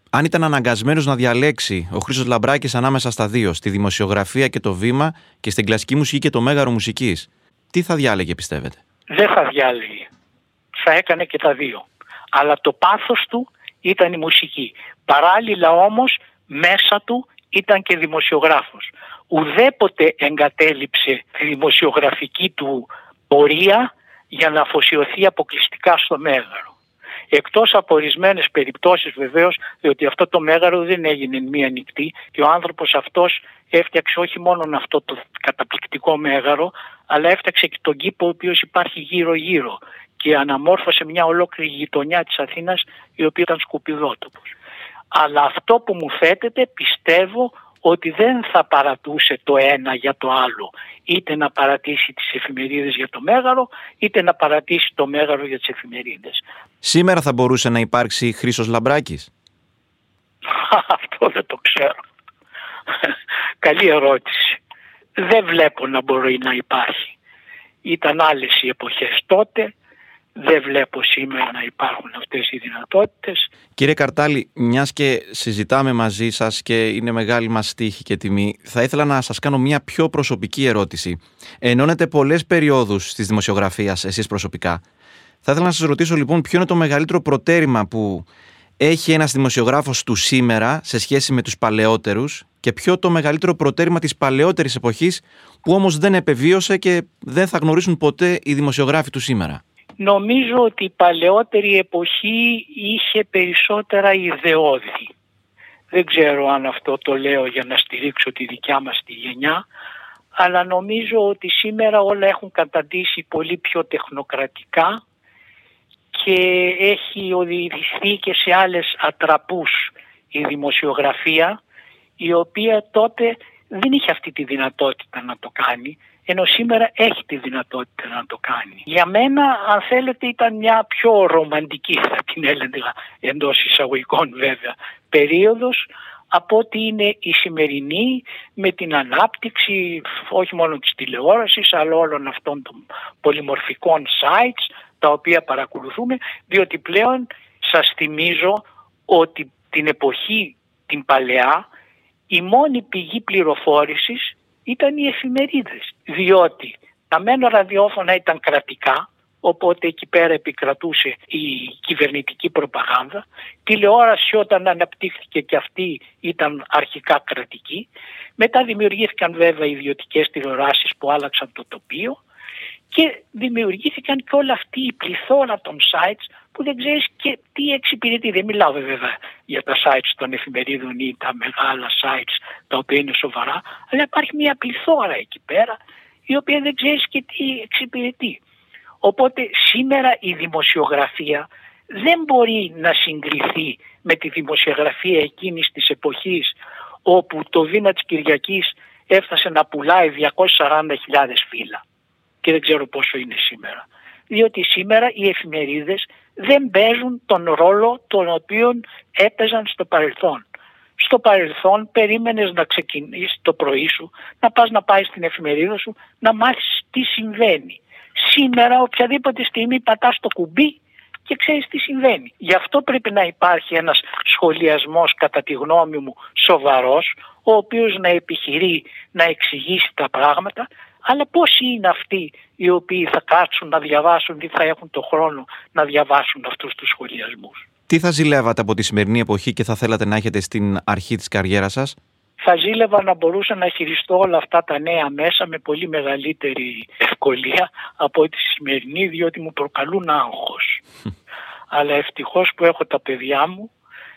Αν 0.09 0.25
ήταν 0.25 0.43
αναγκασμένος 0.43 1.05
να 1.05 1.15
διαλέξει 1.15 1.89
ο 1.93 1.97
Χρήστος 1.99 2.25
Λαμπράκης 2.25 2.75
ανάμεσα 2.75 3.11
στα 3.11 3.27
δύο, 3.27 3.53
στη 3.53 3.69
δημοσιογραφία 3.69 4.47
και 4.47 4.59
το 4.59 4.73
βήμα 4.73 5.15
και 5.39 5.49
στην 5.49 5.65
κλασική 5.65 5.95
μουσική 5.95 6.19
και 6.19 6.29
το 6.29 6.41
μέγαρο 6.41 6.71
μουσικής, 6.71 7.29
τι 7.71 7.81
θα 7.81 7.95
διάλεγε, 7.95 8.35
πιστεύετε; 8.35 8.77
Δεν 9.07 9.27
θα 9.27 9.47
διάλεγε. 9.47 10.07
Θα 10.83 10.91
έκανε 10.91 11.25
και 11.25 11.37
τα 11.37 11.53
δύο 11.53 11.85
αλλά 12.39 12.55
το 12.61 12.73
πάθος 12.73 13.25
του 13.29 13.47
ήταν 13.81 14.13
η 14.13 14.17
μουσική. 14.17 14.73
Παράλληλα 15.05 15.71
όμως 15.71 16.17
μέσα 16.45 17.01
του 17.05 17.27
ήταν 17.49 17.81
και 17.81 17.97
δημοσιογράφος. 17.97 18.91
Ουδέποτε 19.27 20.15
εγκατέλειψε 20.17 21.23
τη 21.31 21.45
δημοσιογραφική 21.45 22.49
του 22.49 22.87
πορεία 23.27 23.93
για 24.27 24.49
να 24.49 24.61
αφοσιωθεί 24.61 25.25
αποκλειστικά 25.25 25.97
στο 25.97 26.17
μέγαρο. 26.17 26.73
Εκτός 27.29 27.73
από 27.73 27.95
ορισμένες 27.95 28.47
περιπτώσεις 28.51 29.13
βεβαίως, 29.13 29.57
διότι 29.81 30.05
αυτό 30.05 30.27
το 30.27 30.39
μέγαρο 30.39 30.83
δεν 30.83 31.05
έγινε 31.05 31.39
μία 31.39 31.69
νυχτή 31.69 32.13
και 32.31 32.41
ο 32.41 32.49
άνθρωπος 32.49 32.93
αυτός 32.93 33.41
έφτιαξε 33.69 34.19
όχι 34.19 34.39
μόνο 34.39 34.77
αυτό 34.77 35.01
το 35.01 35.17
καταπληκτικό 35.41 36.17
μέγαρο, 36.17 36.71
αλλά 37.05 37.29
έφτιαξε 37.29 37.67
και 37.67 37.77
τον 37.81 37.95
κήπο 37.95 38.25
ο 38.25 38.29
οποίος 38.29 38.61
υπάρχει 38.61 38.99
γύρω-γύρω 38.99 39.79
και 40.25 40.35
αναμόρφωσε 40.35 41.05
μια 41.05 41.25
ολόκληρη 41.25 41.71
γειτονιά 41.71 42.23
της 42.23 42.39
Αθήνας 42.39 42.83
η 43.15 43.25
οποία 43.25 43.43
ήταν 43.47 43.59
σκουπιδότοπος. 43.59 44.53
Αλλά 45.07 45.41
αυτό 45.41 45.75
που 45.79 45.93
μου 45.93 46.11
θέτεται 46.19 46.67
πιστεύω 46.73 47.51
ότι 47.79 48.09
δεν 48.09 48.43
θα 48.51 48.65
παρατούσε 48.65 49.39
το 49.43 49.57
ένα 49.57 49.95
για 49.95 50.15
το 50.17 50.31
άλλο. 50.31 50.69
Είτε 51.03 51.35
να 51.35 51.51
παρατήσει 51.51 52.13
τις 52.13 52.33
εφημερίδες 52.33 52.95
για 52.95 53.09
το 53.09 53.21
Μέγαρο, 53.21 53.69
είτε 53.97 54.21
να 54.21 54.33
παρατήσει 54.33 54.91
το 54.95 55.07
Μέγαρο 55.07 55.45
για 55.45 55.57
τις 55.57 55.67
εφημερίδες. 55.67 56.43
Σήμερα 56.79 57.21
θα 57.21 57.33
μπορούσε 57.33 57.69
να 57.69 57.79
υπάρξει 57.79 58.31
Χρήσος 58.31 58.67
Λαμπράκης; 58.67 59.29
Αυτό 60.97 61.29
δεν 61.29 61.45
το 61.45 61.59
ξέρω. 61.61 61.99
Καλή 63.65 63.87
ερώτηση. 63.87 64.63
Δεν 65.13 65.45
βλέπω 65.45 65.87
να 65.87 66.01
μπορεί 66.01 66.37
να 66.43 66.53
υπάρχει. 66.53 67.17
Ήταν 67.81 68.21
άλλες 68.21 68.61
οι 68.61 68.67
εποχές 68.67 69.21
τότε 69.25 69.73
δεν 70.37 70.61
βλέπω 70.61 71.03
σήμερα 71.03 71.51
να 71.51 71.63
υπάρχουν 71.63 72.09
αυτές 72.17 72.49
οι 72.51 72.57
δυνατότητες. 72.57 73.49
Κύριε 73.73 73.93
Καρτάλη, 73.93 74.49
μιας 74.53 74.93
και 74.93 75.21
συζητάμε 75.31 75.93
μαζί 75.93 76.29
σας 76.29 76.61
και 76.61 76.87
είναι 76.87 77.11
μεγάλη 77.11 77.47
μας 77.47 77.73
τύχη 77.73 78.03
και 78.03 78.17
τιμή, 78.17 78.55
θα 78.63 78.83
ήθελα 78.83 79.05
να 79.05 79.21
σας 79.21 79.39
κάνω 79.39 79.57
μια 79.57 79.81
πιο 79.81 80.09
προσωπική 80.09 80.65
ερώτηση. 80.65 81.17
Ενώνετε 81.59 82.07
πολλές 82.07 82.45
περιόδους 82.45 83.13
της 83.13 83.27
δημοσιογραφίας 83.27 84.05
εσείς 84.05 84.27
προσωπικά. 84.27 84.81
Θα 85.39 85.51
ήθελα 85.51 85.65
να 85.65 85.71
σας 85.71 85.87
ρωτήσω 85.87 86.15
λοιπόν 86.15 86.41
ποιο 86.41 86.57
είναι 86.57 86.67
το 86.67 86.75
μεγαλύτερο 86.75 87.21
προτέρημα 87.21 87.87
που 87.87 88.23
έχει 88.77 89.11
ένας 89.11 89.31
δημοσιογράφος 89.31 90.03
του 90.03 90.15
σήμερα 90.15 90.79
σε 90.83 90.99
σχέση 90.99 91.33
με 91.33 91.41
τους 91.41 91.57
παλαιότερους 91.57 92.43
και 92.59 92.73
ποιο 92.73 92.99
το 92.99 93.09
μεγαλύτερο 93.09 93.55
προτέρημα 93.55 93.99
της 93.99 94.15
παλαιότερης 94.15 94.75
εποχής 94.75 95.21
που 95.61 95.73
όμως 95.73 95.97
δεν 95.97 96.13
επεβίωσε 96.13 96.77
και 96.77 97.03
δεν 97.19 97.47
θα 97.47 97.57
γνωρίσουν 97.57 97.97
ποτέ 97.97 98.39
οι 98.43 98.53
δημοσιογράφοι 98.53 99.09
του 99.09 99.19
σήμερα; 99.19 99.63
Νομίζω 99.95 100.55
ότι 100.57 100.83
η 100.83 100.89
παλαιότερη 100.89 101.77
εποχή 101.77 102.65
είχε 102.75 103.23
περισσότερα 103.23 104.13
ιδεώδη. 104.13 105.15
Δεν 105.89 106.05
ξέρω 106.05 106.47
αν 106.47 106.65
αυτό 106.65 106.97
το 106.97 107.17
λέω 107.17 107.45
για 107.45 107.63
να 107.67 107.77
στηρίξω 107.77 108.31
τη 108.31 108.45
δικιά 108.45 108.79
μας 108.79 109.01
τη 109.05 109.13
γενιά, 109.13 109.67
αλλά 110.29 110.63
νομίζω 110.63 111.27
ότι 111.27 111.49
σήμερα 111.49 111.99
όλα 112.01 112.27
έχουν 112.27 112.51
καταντήσει 112.51 113.25
πολύ 113.29 113.57
πιο 113.57 113.85
τεχνοκρατικά 113.85 115.03
και 116.09 116.35
έχει 116.79 117.33
οδηγηθεί 117.33 118.17
και 118.19 118.33
σε 118.33 118.53
άλλες 118.53 118.95
ατραπούς 118.99 119.91
η 120.27 120.43
δημοσιογραφία 120.43 121.63
η 122.15 122.33
οποία 122.33 122.85
τότε 122.91 123.37
δεν 123.67 123.91
είχε 123.91 124.11
αυτή 124.11 124.31
τη 124.31 124.43
δυνατότητα 124.43 125.21
να 125.21 125.37
το 125.39 125.49
κάνει 125.53 125.97
ενώ 126.25 126.45
σήμερα 126.45 126.91
έχει 126.93 127.25
τη 127.25 127.37
δυνατότητα 127.37 128.07
να 128.07 128.25
το 128.25 128.37
κάνει. 128.41 128.81
Για 128.85 129.05
μένα 129.05 129.59
αν 129.67 129.81
θέλετε 129.81 130.27
ήταν 130.27 130.55
μια 130.55 130.85
πιο 130.87 131.25
ρομαντική 131.25 131.93
θα 131.93 132.17
την 132.33 132.43
έλεγα 132.45 132.93
εντός 133.19 133.65
εισαγωγικών 133.65 134.31
βέβαια 134.35 134.75
περίοδος 135.09 135.87
από 136.27 136.57
ότι 136.57 136.79
είναι 136.79 137.15
η 137.19 137.33
σημερινή 137.33 138.23
με 138.53 138.71
την 138.71 138.95
ανάπτυξη 138.95 140.01
όχι 140.29 140.55
μόνο 140.55 140.77
της 140.77 140.93
τηλεόρασης 140.95 141.73
αλλά 141.73 141.95
όλων 141.95 142.27
αυτών 142.27 142.61
των 142.61 142.85
πολυμορφικών 143.21 144.05
sites 144.05 144.75
τα 144.99 145.11
οποία 145.11 145.43
παρακολουθούμε 145.43 146.17
διότι 146.47 146.77
πλέον 146.77 147.27
σας 147.59 147.93
θυμίζω 147.95 148.63
ότι 149.05 149.51
την 149.69 149.87
εποχή 149.87 150.55
την 150.85 151.05
παλαιά 151.05 151.67
η 152.27 152.41
μόνη 152.41 152.81
πηγή 152.81 153.21
πληροφόρησης 153.21 154.35
ήταν 154.65 154.97
οι 154.97 155.07
εφημερίδες 155.07 155.95
διότι 156.03 156.75
τα 157.07 157.19
μένω 157.19 157.47
ραδιόφωνα 157.47 158.15
ήταν 158.15 158.39
κρατικά 158.39 159.09
οπότε 159.39 159.87
εκεί 159.87 160.05
πέρα 160.05 160.33
επικρατούσε 160.33 161.15
η 161.27 161.67
κυβερνητική 161.79 162.49
προπαγάνδα. 162.49 163.25
Τηλεόραση 163.63 164.35
όταν 164.35 164.67
αναπτύχθηκε 164.67 165.41
και 165.41 165.55
αυτή 165.55 166.01
ήταν 166.19 166.65
αρχικά 166.67 167.21
κρατική. 167.23 167.87
Μετά 168.35 168.63
δημιουργήθηκαν 168.63 169.33
βέβαια 169.33 169.67
ιδιωτικές 169.67 170.29
τηλεοράσεις 170.29 170.91
που 170.97 171.11
άλλαξαν 171.11 171.49
το 171.53 171.65
τοπίο 171.67 172.23
και 172.95 173.23
δημιουργήθηκαν 173.31 174.17
και 174.17 174.35
όλα 174.35 174.53
αυτή 174.53 174.81
η 174.81 174.93
πληθώρα 174.93 175.61
των 175.61 175.77
sites 175.91 176.25
που 176.51 176.63
δεν 176.63 176.77
ξέρεις 176.77 177.05
και 177.15 177.39
τι 177.53 177.71
εξυπηρετεί. 177.71 178.31
Δεν 178.31 178.45
μιλάω 178.45 178.71
βέβαια 178.71 179.17
για 179.45 179.63
τα 179.63 179.73
sites 179.83 180.11
των 180.15 180.33
εφημερίδων 180.33 180.99
ή 180.99 181.15
τα 181.17 181.31
μεγάλα 181.33 181.87
sites 182.01 182.35
τα 182.67 182.77
οποία 182.77 182.99
είναι 182.99 183.13
σοβαρά, 183.13 183.61
αλλά 183.89 184.03
υπάρχει 184.03 184.35
μια 184.35 184.55
πληθώρα 184.55 185.13
εκεί 185.13 185.39
πέρα 185.45 185.77
η 186.25 186.35
οποία 186.35 186.59
δεν 186.59 186.75
ξέρεις 186.75 187.07
και 187.07 187.21
τι 187.21 187.59
εξυπηρετεί. 187.61 188.41
Οπότε 188.99 189.49
σήμερα 189.71 190.17
η 190.19 190.33
δημοσιογραφία 190.33 191.47
δεν 191.87 192.23
μπορεί 192.25 192.73
να 192.75 192.93
συγκριθεί 192.93 193.77
με 194.01 194.15
τη 194.15 194.29
δημοσιογραφία 194.29 195.19
εκείνης 195.19 195.71
της 195.71 195.87
εποχής 195.87 196.53
όπου 197.01 197.43
το 197.49 197.61
βήμα 197.61 197.93
της 197.93 198.05
Κυριακής 198.05 198.73
έφτασε 199.07 199.49
να 199.49 199.65
πουλάει 199.65 200.11
240.000 200.57 200.87
φύλλα 201.49 201.85
και 202.45 202.51
δεν 202.51 202.61
ξέρω 202.61 202.87
πόσο 202.87 203.17
είναι 203.17 203.35
σήμερα. 203.37 203.87
Διότι 204.27 204.63
σήμερα 204.63 205.11
οι 205.13 205.27
εφημερίδες 205.29 206.05
δεν 206.33 206.69
παίζουν 206.69 207.21
τον 207.25 207.53
ρόλο 207.53 208.01
τον 208.07 208.29
οποίο 208.29 208.71
έπαιζαν 209.11 209.65
στο 209.65 209.85
παρελθόν. 209.85 210.45
Στο 210.95 211.19
παρελθόν 211.19 211.89
περίμενες 211.91 212.51
να 212.53 212.63
ξεκινήσεις 212.63 213.39
το 213.41 213.53
πρωί 213.53 213.87
σου, 213.87 214.11
να 214.39 214.51
πας 214.51 214.69
να 214.69 214.81
πάεις 214.83 215.07
στην 215.07 215.23
εφημερίδα 215.23 215.77
σου, 215.77 215.95
να 216.19 216.33
μάθεις 216.33 216.81
τι 216.91 217.01
συμβαίνει. 217.03 217.81
Σήμερα 218.31 218.81
οποιαδήποτε 218.81 219.43
στιγμή 219.43 219.79
πατάς 219.79 220.17
το 220.19 220.27
κουμπί 220.33 220.79
και 221.23 221.35
ξέρεις 221.35 221.67
τι 221.67 221.77
συμβαίνει. 221.77 222.33
Γι' 222.37 222.55
αυτό 222.55 222.81
πρέπει 222.81 223.11
να 223.11 223.23
υπάρχει 223.23 223.75
ένας 223.75 224.01
σχολιασμός 224.23 225.13
κατά 225.13 225.43
τη 225.43 225.53
γνώμη 225.53 225.97
μου 225.97 226.13
σοβαρός, 226.33 227.17
ο 227.43 227.53
οποίος 227.53 227.97
να 227.97 228.09
επιχειρεί 228.09 228.83
να 229.11 229.23
εξηγήσει 229.23 229.91
τα 229.93 230.09
πράγματα 230.09 230.67
αλλά 231.07 231.27
πόσοι 231.27 231.65
είναι 231.65 231.87
αυτοί 231.87 232.31
οι 232.55 232.69
οποίοι 232.69 233.05
θα 233.05 233.21
κάτσουν 233.25 233.67
να 233.67 233.79
διαβάσουν 233.79 234.39
ή 234.39 234.47
θα 234.47 234.63
έχουν 234.63 234.89
το 234.89 235.01
χρόνο 235.01 235.45
να 235.71 235.85
διαβάσουν 235.85 236.45
αυτούς 236.47 236.75
τους 236.75 236.89
σχολιασμούς; 236.89 237.67
Τι 237.85 237.99
θα 237.99 238.11
ζηλεύατε 238.11 238.61
από 238.61 238.73
τη 238.73 238.83
σημερινή 238.83 239.19
εποχή 239.19 239.53
και 239.53 239.63
θα 239.63 239.75
θέλατε 239.75 240.05
να 240.05 240.15
έχετε 240.15 240.39
στην 240.39 240.79
αρχή 240.83 241.15
της 241.15 241.27
καριέρας 241.27 241.71
σας; 241.71 241.95
Θα 242.35 242.55
ζήλευα 242.55 243.03
να 243.03 243.13
μπορούσα 243.13 243.55
να 243.55 243.67
χειριστώ 243.67 244.17
όλα 244.17 244.37
αυτά 244.37 244.63
τα 244.63 244.79
νέα 244.79 245.09
μέσα 245.09 245.47
με 245.47 245.57
πολύ 245.57 245.87
μεγαλύτερη 245.87 246.87
ευκολία 246.97 247.69
από 247.95 248.29
τη 248.29 248.37
σημερινή 248.37 249.07
διότι 249.07 249.41
μου 249.41 249.53
προκαλούν 249.53 250.09
άγχος. 250.09 250.81
Αλλά 251.69 251.93
ευτυχώς 251.93 252.51
που 252.55 252.65
έχω 252.65 252.85
τα 252.85 252.99
παιδιά 252.99 253.47
μου 253.47 253.71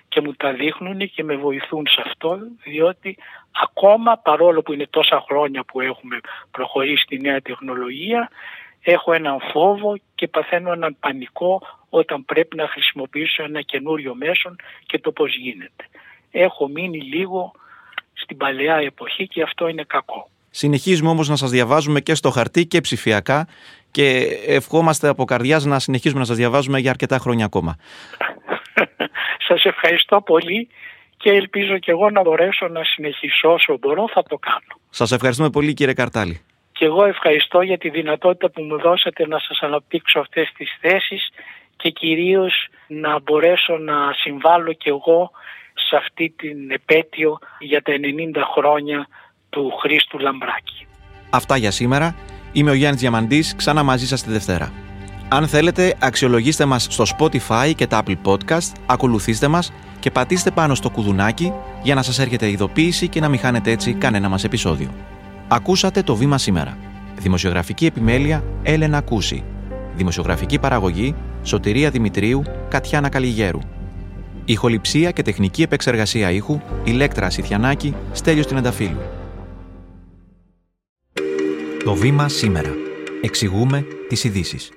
και 0.09 0.21
μου 0.21 0.33
τα 0.33 0.53
δείχνουν 0.53 1.11
και 1.11 1.25
με 1.25 1.37
βοηθούν 1.37 1.87
σε 1.87 2.03
αυτό 2.07 2.39
διότι 2.65 3.19
ακόμα 3.63 4.19
παρόλο 4.19 4.63
που 4.63 4.73
είναι 4.73 4.87
τόσα 4.91 5.25
χρόνια 5.29 5.65
που 5.65 5.81
έχουμε 5.81 6.21
προχωρήσει 6.51 7.03
στη 7.03 7.21
νέα 7.21 7.41
τεχνολογία 7.41 8.31
έχω 8.83 9.13
έναν 9.13 9.39
φόβο 9.53 9.99
και 10.15 10.29
παθαίνω 10.29 10.73
έναν 10.73 10.97
πανικό 11.01 11.63
όταν 11.89 12.25
πρέπει 12.25 12.57
να 12.57 12.69
χρησιμοποιήσω 12.69 13.43
ένα 13.43 13.61
καινούριο 13.61 14.15
μέσον 14.15 14.57
και 14.87 14.99
το 14.99 15.13
πώς 15.13 15.37
γίνεται. 15.37 15.85
Έχω 16.31 16.69
μείνει 16.69 17.01
λίγο 17.01 17.53
στην 18.13 18.37
παλαιά 18.37 18.77
εποχή 18.77 19.27
και 19.27 19.43
αυτό 19.43 19.69
είναι 19.69 19.85
κακό. 19.87 20.29
Συνεχίζουμε 20.51 21.11
όμως 21.11 21.29
να 21.29 21.37
σας 21.37 21.51
διαβάζουμε 21.51 22.01
και 22.01 22.15
στο 22.15 22.31
χαρτί 22.31 22.67
και 22.67 22.81
ψηφιακά 22.81 23.49
και 23.91 24.19
ευχόμαστε 24.47 25.09
από 25.09 25.25
καρδιάς 25.25 25.65
να 25.65 25.79
συνεχίζουμε 25.79 26.21
να 26.21 26.27
σας 26.27 26.37
διαβάζουμε 26.37 26.79
για 26.79 26.91
αρκετά 26.91 27.19
χρόνια 27.19 27.45
ακόμα. 27.45 27.77
Σας 29.49 29.65
ευχαριστώ 29.65 30.21
πολύ 30.21 30.69
και 31.17 31.31
ελπίζω 31.31 31.79
και 31.79 31.91
εγώ 31.91 32.11
να 32.11 32.23
μπορέσω 32.23 32.69
να 32.69 32.85
συνεχίσω 32.85 33.53
όσο 33.53 33.79
μπορώ 33.81 34.09
θα 34.15 34.23
το 34.23 34.37
κάνω. 34.37 34.81
Σας 34.91 35.13
ευχαριστούμε 35.13 35.51
πολύ 35.51 35.75
κύριε 35.75 35.95
Καρτάλη. 35.95 36.41
Και 36.73 36.85
εγώ 36.85 37.05
ευχαριστώ 37.05 37.61
για 37.61 37.79
τη 37.79 37.89
δυνατότητα 37.89 38.51
που 38.51 38.63
μου 38.63 38.79
δώσατε 38.79 39.27
να 39.27 39.39
σας 39.39 39.61
αναπτύξω 39.61 40.19
αυτές 40.21 40.53
τις 40.57 40.77
θέσεις 40.81 41.29
και 41.77 41.91
κυρίως 41.91 42.69
να 42.87 43.21
μπορέσω 43.21 43.77
να 43.77 44.13
συμβάλλω 44.13 44.73
και 44.73 44.89
εγώ 44.89 45.31
σε 45.75 45.97
αυτή 45.97 46.35
την 46.37 46.71
επέτειο 46.71 47.39
για 47.59 47.83
τα 47.83 47.93
90 47.93 47.99
χρόνια 48.55 49.09
του 49.51 49.71
Χρήστου 49.81 50.19
Λαμπράκη. 50.19 50.87
Αυτά 51.31 51.57
για 51.57 51.71
σήμερα. 51.71 52.15
Είμαι 52.53 52.71
ο 52.71 52.75
Γιάννης 52.75 53.01
Διαμαντής, 53.01 53.57
ξανά 53.57 53.83
μαζί 53.83 54.07
σας 54.07 54.23
τη 54.23 54.31
Δευτέρα. 54.31 54.88
Αν 55.31 55.49
θέλετε, 55.49 55.95
αξιολογήστε 55.99 56.65
μας 56.65 56.87
στο 56.91 57.05
Spotify 57.19 57.73
και 57.75 57.87
τα 57.87 58.03
Apple 58.07 58.17
Podcast, 58.25 58.73
ακολουθήστε 58.87 59.49
μας 59.49 59.73
και 60.01 60.11
πατήστε 60.11 60.51
πάνω 60.51 60.75
στο 60.75 60.91
κουδουνάκι 60.91 61.53
για 61.83 61.95
να 61.95 62.03
σας 62.03 62.19
έρχεται 62.19 62.51
ειδοποίηση 62.51 63.09
και 63.09 63.21
να 63.21 63.29
μην 63.29 63.39
χάνετε 63.39 63.71
έτσι 63.71 63.93
κανένα 63.93 64.29
μας 64.29 64.45
επεισόδιο. 64.45 64.91
Ακούσατε 65.49 66.03
το 66.03 66.17
βήμα 66.17 66.39
σήμερα. 66.39 66.79
Δημοσιογραφική 67.19 67.87
επιμέλεια 67.87 68.45
Έλενα 68.63 69.01
Κούση. 69.01 69.45
Δημοσιογραφική 69.97 70.59
παραγωγή 70.59 71.15
Σωτηρία 71.43 71.91
Δημητρίου 71.91 72.43
Κατιάνα 72.69 73.09
Καλιγέρου. 73.09 73.59
Ηχοληψία 74.45 75.11
και 75.11 75.23
τεχνική 75.23 75.63
επεξεργασία 75.63 76.31
ήχου 76.31 76.61
Ηλέκτρα 76.85 77.31
Σιθιανάκη 77.31 77.95
Στέλιος 78.13 78.47
Τινανταφύλου. 78.47 79.01
Το 81.85 81.95
βήμα 81.95 82.29
σήμερα. 82.29 82.71
Εξηγούμε 83.23 83.87
τις 84.09 84.25
ειδήσεις. 84.25 84.71